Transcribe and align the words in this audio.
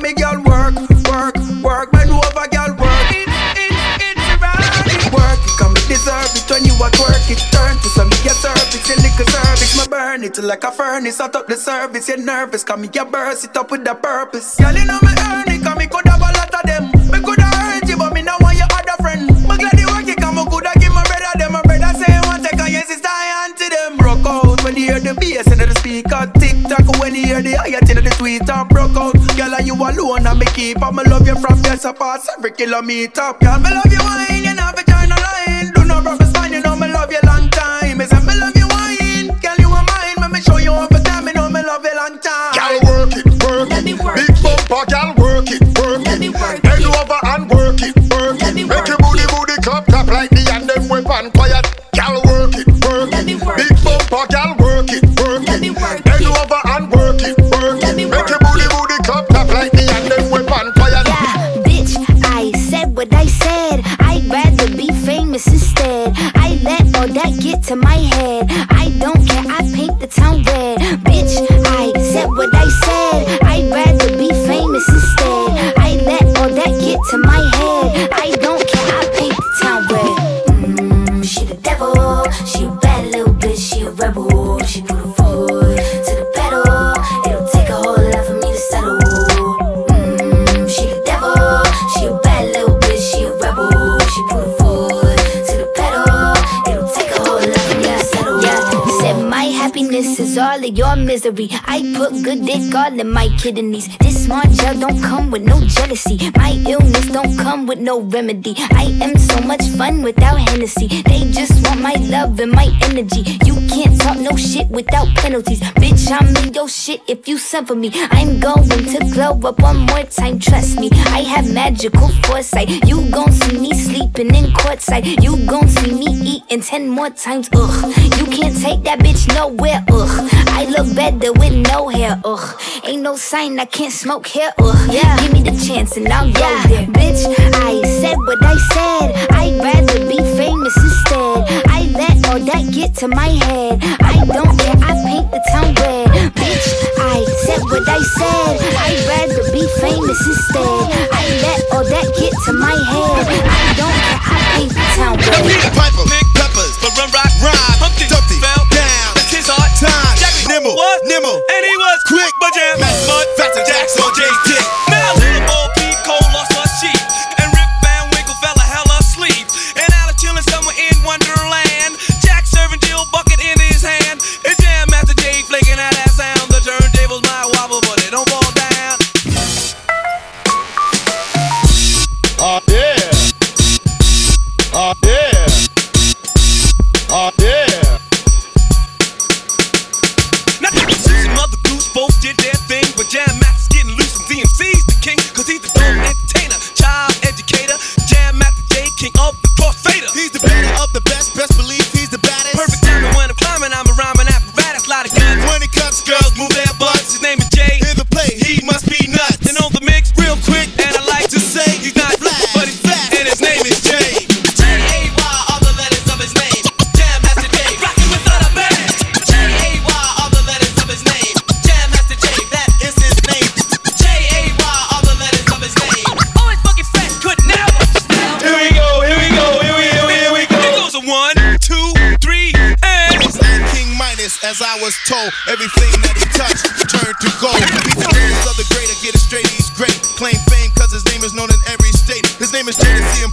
me, 0.00 0.12
gal. 0.14 0.38
Work, 0.42 0.76
work, 1.08 1.36
work, 1.62 1.92
bend 1.92 2.10
over, 2.10 2.46
gal. 2.50 2.72
Work, 2.76 3.10
it, 3.12 3.28
it, 3.58 3.72
it's 4.00 4.34
right. 4.42 5.12
Work, 5.12 5.40
it 5.42 5.54
come 5.58 5.74
deserve 5.88 6.32
it 6.34 6.48
when 6.50 6.64
you 6.64 6.74
at 6.84 6.94
work. 6.98 7.24
It 7.30 7.42
turn 7.52 7.76
to 7.76 7.88
some 7.90 8.10
your 8.24 8.34
service, 8.34 8.88
your 8.88 8.98
liquor 8.98 9.28
service. 9.30 9.76
My 9.76 9.86
burn 9.86 10.24
it 10.24 10.38
like 10.38 10.64
a 10.64 10.70
furnace. 10.72 11.18
Hot 11.18 11.34
up 11.34 11.46
the 11.46 11.56
service, 11.56 12.08
you're 12.08 12.18
nervous. 12.18 12.64
Come 12.64 12.82
me, 12.82 12.90
you 12.92 13.04
burst 13.04 13.44
it 13.44 13.56
up 13.56 13.70
with 13.70 13.84
the 13.84 13.94
purpose. 13.94 14.56
Girl, 14.56 14.74
you 14.74 14.84
know 14.84 14.98
me 15.02 15.12
earn 15.18 15.48
it, 15.48 15.62
come 15.62 15.78
me 15.78 15.86
could 15.86 16.06
have 16.06 16.20
a 16.20 16.30
lot 16.36 16.52
of 16.54 16.62
them. 16.64 16.90
Me 17.10 17.18
could 17.20 17.40
have 17.40 17.54
hurt 17.54 17.88
you, 17.88 17.96
but 17.96 18.12
me 18.12 18.22
now 18.22 18.36
want 18.40 18.56
your 18.56 18.68
other 18.70 18.96
friend. 19.02 19.26
Me 19.26 19.54
glad 19.56 19.78
you 19.78 19.88
work 19.88 20.08
it, 20.08 20.18
come 20.18 20.36
me 20.36 20.44
could 20.50 20.66
have 20.66 20.78
give 20.80 20.92
my 20.92 21.02
brother 21.04 21.34
them. 21.38 21.52
My 21.52 21.62
brother 21.62 21.92
say 21.98 22.12
one 22.28 22.42
take 22.42 22.60
on 22.60 22.70
your 22.70 22.82
sister, 22.82 23.08
I 23.08 23.52
to 23.56 23.66
them. 23.68 23.96
Broke 23.96 24.26
out 24.26 24.62
when 24.64 24.76
you 24.76 24.92
hear 24.92 25.00
the 25.00 25.14
bass 25.14 25.46
into 25.50 25.66
the 25.66 25.74
speaker. 25.80 26.30
Tick 26.38 26.56
tock 26.68 26.86
when 27.00 27.14
you 27.14 27.24
hear 27.24 27.42
the 27.42 27.54
higher 27.56 27.80
into 27.80 28.00
the 28.00 28.10
tweeter. 28.20 28.68
Broke 28.68 28.96
out, 28.96 29.17
are 29.58 29.64
you 29.64 29.74
alone 29.74 30.26
and 30.26 30.38
me 30.38 30.46
keep. 30.46 30.80
I'ma 30.82 31.02
love 31.02 31.26
you 31.26 31.34
from 31.36 31.60
your 31.62 31.92
past 31.94 32.30
every 32.38 32.52
kilometer. 32.52 33.34
Girl, 33.40 33.58
me 33.58 33.70
love 33.70 33.90
you 33.90 33.98
wine, 33.98 34.44
you 34.44 34.54
know, 34.54 34.70
I 101.30 101.94
put 101.94 102.24
good 102.24 102.46
dick 102.46 102.74
all 102.74 102.98
in 102.98 103.12
my 103.12 103.28
kidneys. 103.36 103.86
This 103.98 104.17
Margiela 104.28 104.78
don't 104.78 105.00
come 105.00 105.30
with 105.30 105.42
no 105.42 105.58
jealousy. 105.64 106.30
My 106.36 106.50
illness 106.68 107.06
don't 107.08 107.34
come 107.38 107.66
with 107.66 107.78
no 107.78 108.02
remedy. 108.02 108.54
I 108.58 108.94
am 109.00 109.16
so 109.16 109.40
much 109.40 109.64
fun 109.68 110.02
without 110.02 110.36
Hennessy. 110.36 110.86
They 111.02 111.30
just 111.32 111.66
want 111.66 111.80
my 111.80 111.94
love 111.94 112.38
and 112.38 112.52
my 112.52 112.68
energy. 112.82 113.22
You 113.46 113.54
can't 113.68 113.98
talk 113.98 114.18
no 114.18 114.36
shit 114.36 114.68
without 114.68 115.08
penalties. 115.16 115.60
Bitch, 115.80 116.12
I'm 116.12 116.36
in 116.44 116.52
your 116.52 116.68
shit 116.68 117.00
if 117.08 117.26
you 117.26 117.38
send 117.38 117.68
for 117.68 117.74
me. 117.74 117.90
I'm 117.94 118.38
going 118.38 118.68
to 118.68 118.98
glow 119.14 119.40
up 119.48 119.60
one 119.60 119.78
more 119.86 120.04
time, 120.04 120.38
trust 120.38 120.78
me. 120.78 120.90
I 120.92 121.20
have 121.22 121.50
magical 121.50 122.08
foresight. 122.24 122.68
You 122.86 123.10
gon' 123.10 123.32
see 123.32 123.58
me 123.58 123.72
sleeping 123.72 124.34
in 124.34 124.52
courtside. 124.52 125.22
You 125.22 125.46
gon' 125.46 125.68
see 125.68 125.94
me 125.94 126.06
eating 126.34 126.60
ten 126.60 126.90
more 126.90 127.08
times, 127.08 127.48
ugh. 127.54 127.96
You 128.18 128.26
can't 128.26 128.56
take 128.60 128.82
that 128.82 128.98
bitch 128.98 129.26
nowhere, 129.34 129.82
ugh. 129.88 130.28
I 130.48 130.66
look 130.66 130.94
better 130.94 131.32
with 131.32 131.54
no 131.70 131.88
hair, 131.88 132.20
ugh. 132.26 132.60
Ain't 132.84 133.00
no 133.02 133.16
sign 133.16 133.58
I 133.58 133.64
can't 133.64 133.92
smoke 133.92 134.17
here, 134.26 134.52
ugh. 134.58 134.90
Yeah, 134.92 135.16
give 135.20 135.32
me 135.32 135.42
the 135.42 135.56
chance 135.66 135.96
and 135.96 136.08
I'll 136.08 136.32
go 136.32 136.48
there. 136.68 136.86
Bitch, 136.86 137.22
I 137.54 137.80
said 138.00 138.16
what 138.18 138.42
I 138.42 138.56
said. 138.74 139.14
I'd 139.30 139.58
rather 139.60 139.98
be 140.08 140.18
famous 140.36 140.76
instead. 140.76 141.44
I 141.68 141.88
let 141.94 142.16
all 142.28 142.40
that 142.40 142.72
get 142.72 142.94
to 142.96 143.08
my 143.08 143.28
head. 143.28 143.78
I 144.02 144.24
don't 144.26 144.58
care, 144.58 144.76
I 144.82 144.92
paint 145.06 145.30
the 145.30 145.40
town 145.52 145.74
red. 145.74 146.08
Bitch, 146.34 146.66
I 146.98 147.24
said 147.44 147.62
what 147.64 147.88
I 147.88 148.00
said. 148.18 148.58
I'd 148.84 149.00
rather 149.08 149.52
be 149.52 149.66
famous 149.80 150.20
instead. 150.26 150.88
I 151.12 151.24
let 151.44 151.60
all 151.72 151.84
that 151.84 152.06
get 152.18 152.32
to 152.46 152.52
my 152.52 152.76
head. 152.90 153.26
I 153.28 153.74
don't 153.76 153.98
care, 154.02 154.20
I 154.24 154.38
paint 154.56 154.72
the 154.72 154.86
town 154.96 155.16
red. 155.18 155.57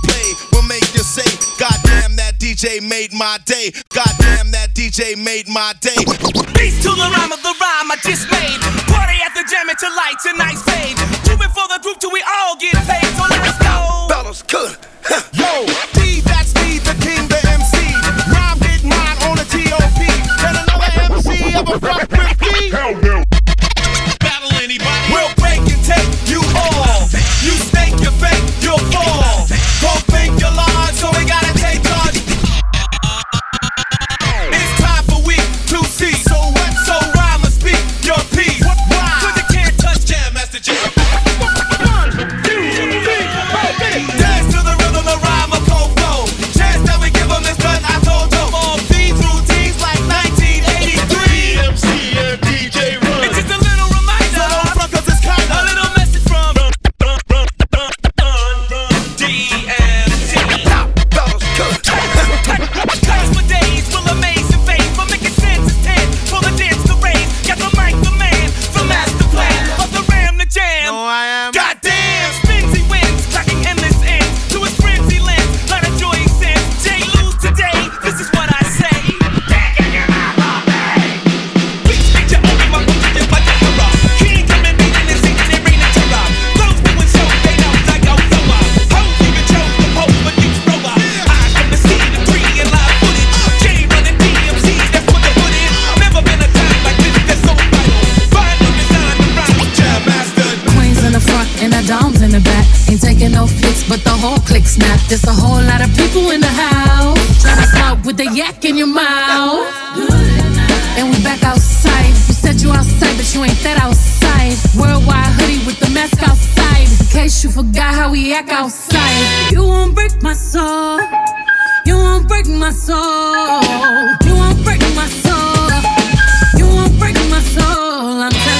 Play, 0.06 0.28
will 0.54 0.68
make 0.68 0.86
you 0.94 1.04
say, 1.04 1.28
God 1.57 1.75
damn, 1.84 2.16
that 2.16 2.40
DJ 2.40 2.81
made 2.81 3.13
my 3.13 3.38
day. 3.46 3.74
God 3.90 4.13
damn, 4.19 4.52
that 4.52 4.74
DJ 4.74 5.18
made 5.18 5.48
my 5.48 5.74
day. 5.81 5.98
Beats 6.56 6.81
to 6.86 6.92
the 6.94 7.07
rhyme 7.10 7.31
of 7.31 7.42
the 7.42 7.54
rhyme 7.57 7.90
I 7.92 7.98
just 8.04 8.30
made. 8.31 8.60
Party 8.90 9.18
at 9.25 9.34
the 9.34 9.44
jam 9.50 9.69
until 9.69 9.94
lights 9.96 10.25
and 10.25 10.38
nights 10.38 10.62
fade. 10.63 10.98
Do 11.25 11.34
it 11.36 11.52
for 11.52 11.68
the 11.68 11.80
group 11.81 12.00
till 12.00 12.12
we 12.12 12.24
all 12.24 12.56
get 12.57 12.75
paid. 12.86 13.10
So 13.18 13.25
let's 13.30 13.57
go. 13.60 14.07
Fellas, 14.10 14.42
good. 14.44 14.78
Yo, 15.34 15.66
jam. 70.56 70.94
No, 70.94 71.04
I 71.04 71.25
am. 71.25 71.52
Go! 71.52 71.65
Click 104.46 104.66
snap. 104.66 105.00
There's 105.10 105.26
a 105.26 105.34
whole 105.34 105.62
lot 105.62 105.82
of 105.82 105.90
people 105.98 106.32
in 106.32 106.40
the 106.40 106.54
house. 106.54 107.42
Trying 107.42 107.62
to 107.62 107.68
smoke 107.68 108.06
with 108.06 108.18
the 108.18 108.30
yak 108.32 108.64
in 108.64 108.78
your 108.78 108.88
mouth. 108.88 109.66
And 110.98 111.10
we 111.12 111.18
back 111.24 111.44
outside. 111.44 112.14
We 112.30 112.34
said 112.34 112.62
you 112.62 112.72
outside, 112.72 113.18
but 113.18 113.28
you 113.34 113.44
ain't 113.44 113.62
that 113.64 113.78
outside. 113.82 114.56
Worldwide 114.80 115.34
hoodie 115.38 115.66
with 115.66 115.80
the 115.80 115.90
mask 115.90 116.22
outside. 116.24 116.88
In 116.88 117.08
case 117.08 117.44
you 117.44 117.50
forgot 117.50 117.94
how 117.94 118.12
we 118.12 118.34
act 118.34 118.50
outside. 118.50 119.52
You 119.52 119.64
won't 119.64 119.94
break 119.96 120.22
my 120.22 120.34
soul. 120.34 121.02
You 121.86 121.98
won't 121.98 122.28
break 122.28 122.48
my 122.48 122.72
soul. 122.72 123.62
You 124.26 124.34
won't 124.42 124.64
break 124.64 124.82
my 124.96 125.08
soul. 125.24 125.70
You 126.58 126.68
won't 126.74 126.98
break 127.00 127.16
my 127.30 127.42
soul. 127.42 128.22
I'm 128.24 128.32
telling 128.32 128.55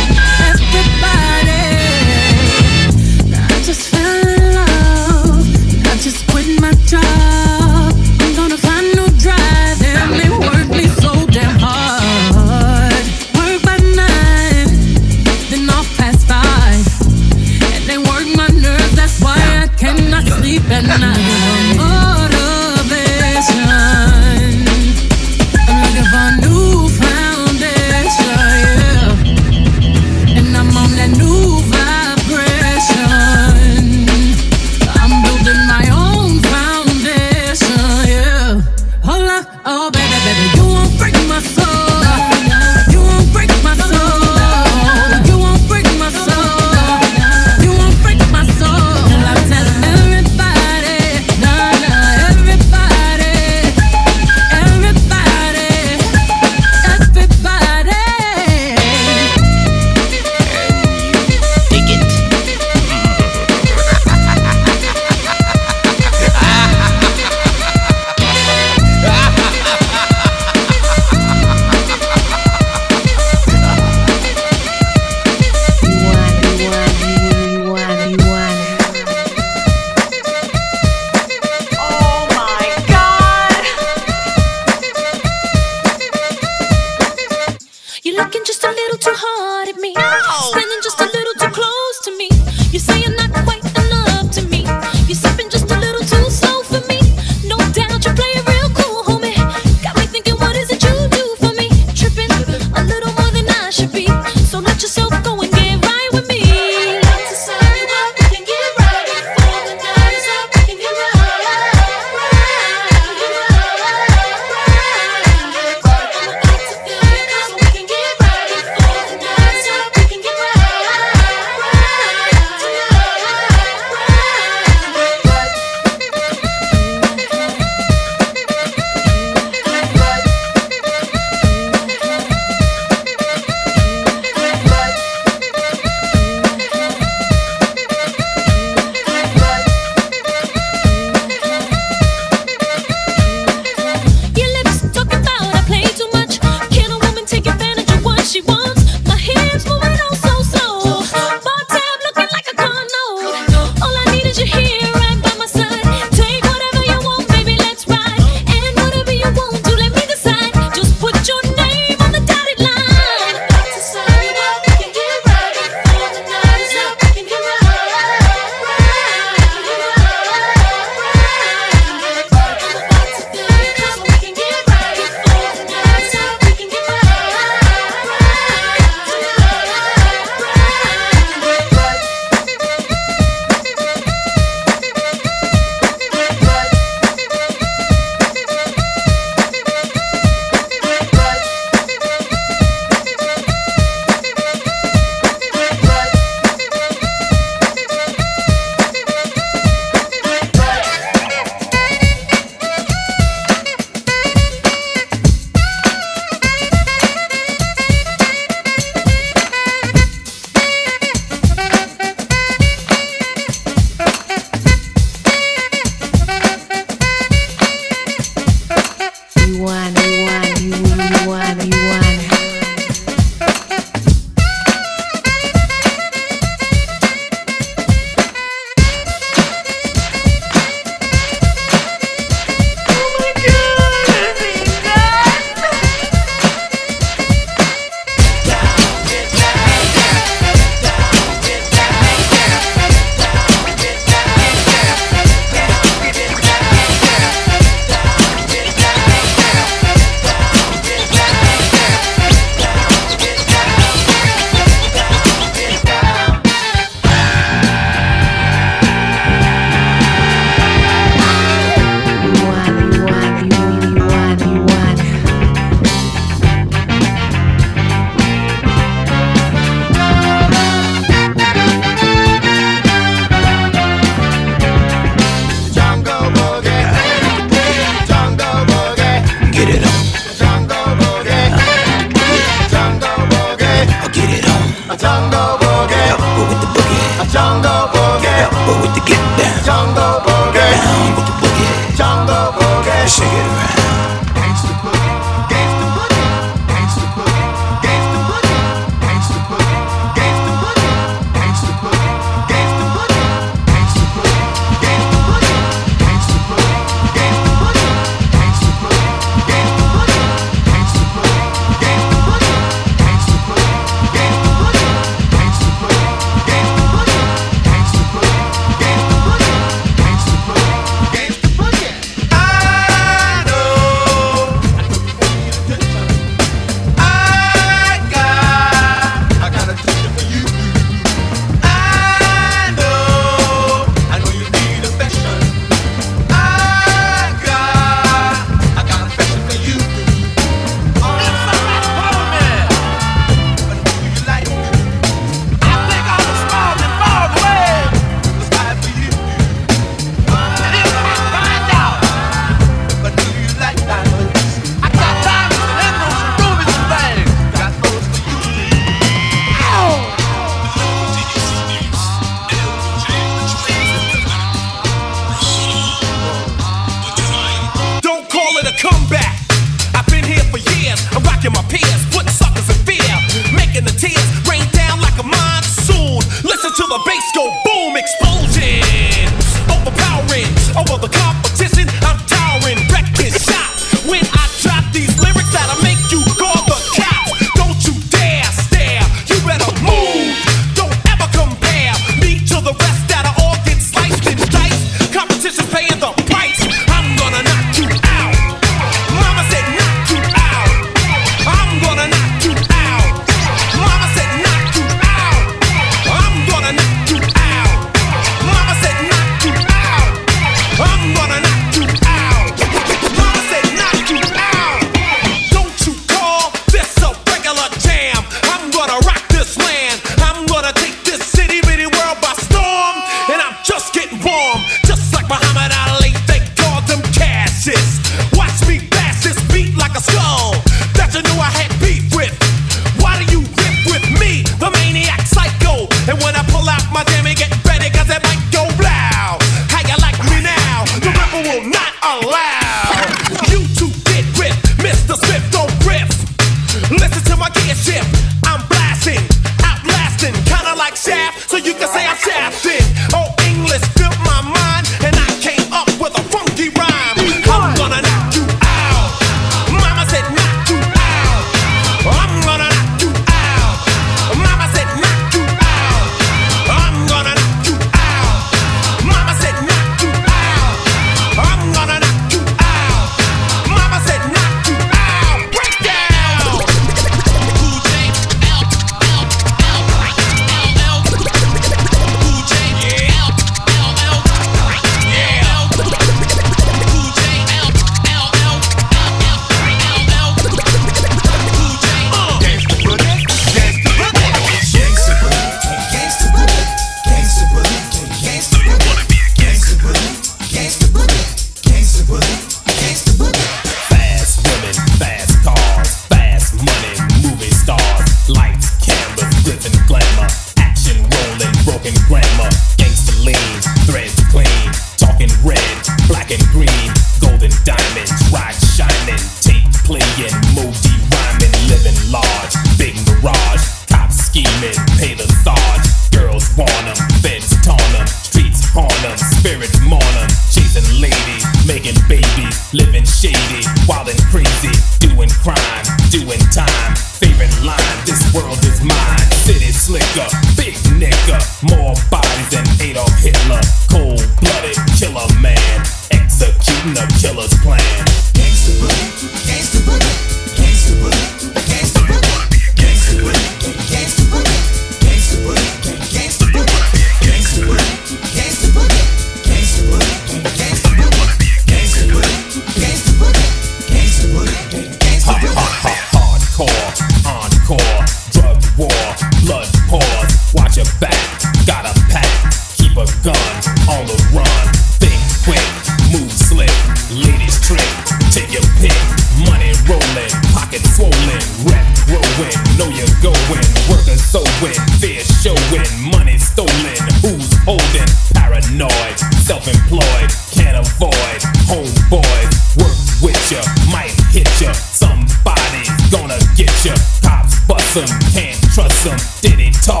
Some 597.92 598.08
can't 598.32 598.56
trust 598.72 599.04
some. 599.04 599.20
didn't 599.42 599.74
talk, 599.84 600.00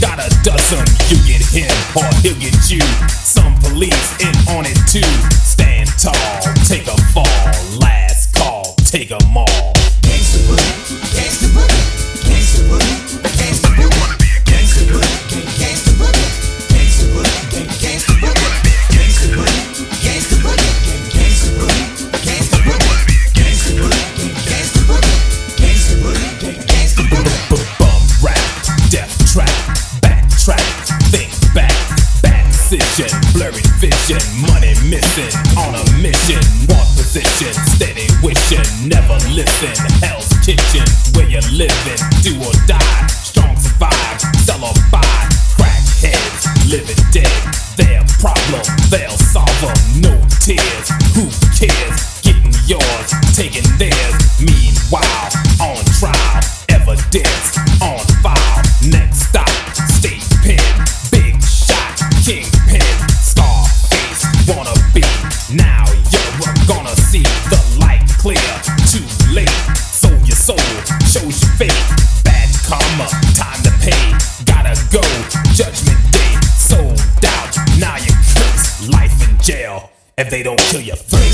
gotta 0.00 0.26
dust 0.42 0.70
some. 0.70 0.82
You 1.06 1.22
get 1.22 1.38
him 1.46 1.70
or 1.94 2.02
he'll 2.18 2.34
get 2.34 2.68
you. 2.68 2.82
mission, 34.08 34.40
money 34.40 34.74
missing, 34.88 35.38
on 35.58 35.74
a 35.74 35.84
mission. 36.00 36.40
one 36.68 36.86
position, 36.96 37.52
steady 37.76 38.06
wishing, 38.22 38.88
never 38.88 39.14
listen. 39.34 39.74
Hell's 40.00 40.28
kitchen, 40.44 40.86
where 41.14 41.28
you 41.28 41.40
living, 41.52 41.98
do 42.22 42.38
or 42.40 42.54
die. 42.66 43.07
if 80.18 80.30
they 80.30 80.42
don't 80.42 80.58
kill 80.58 80.80
you. 80.80 81.27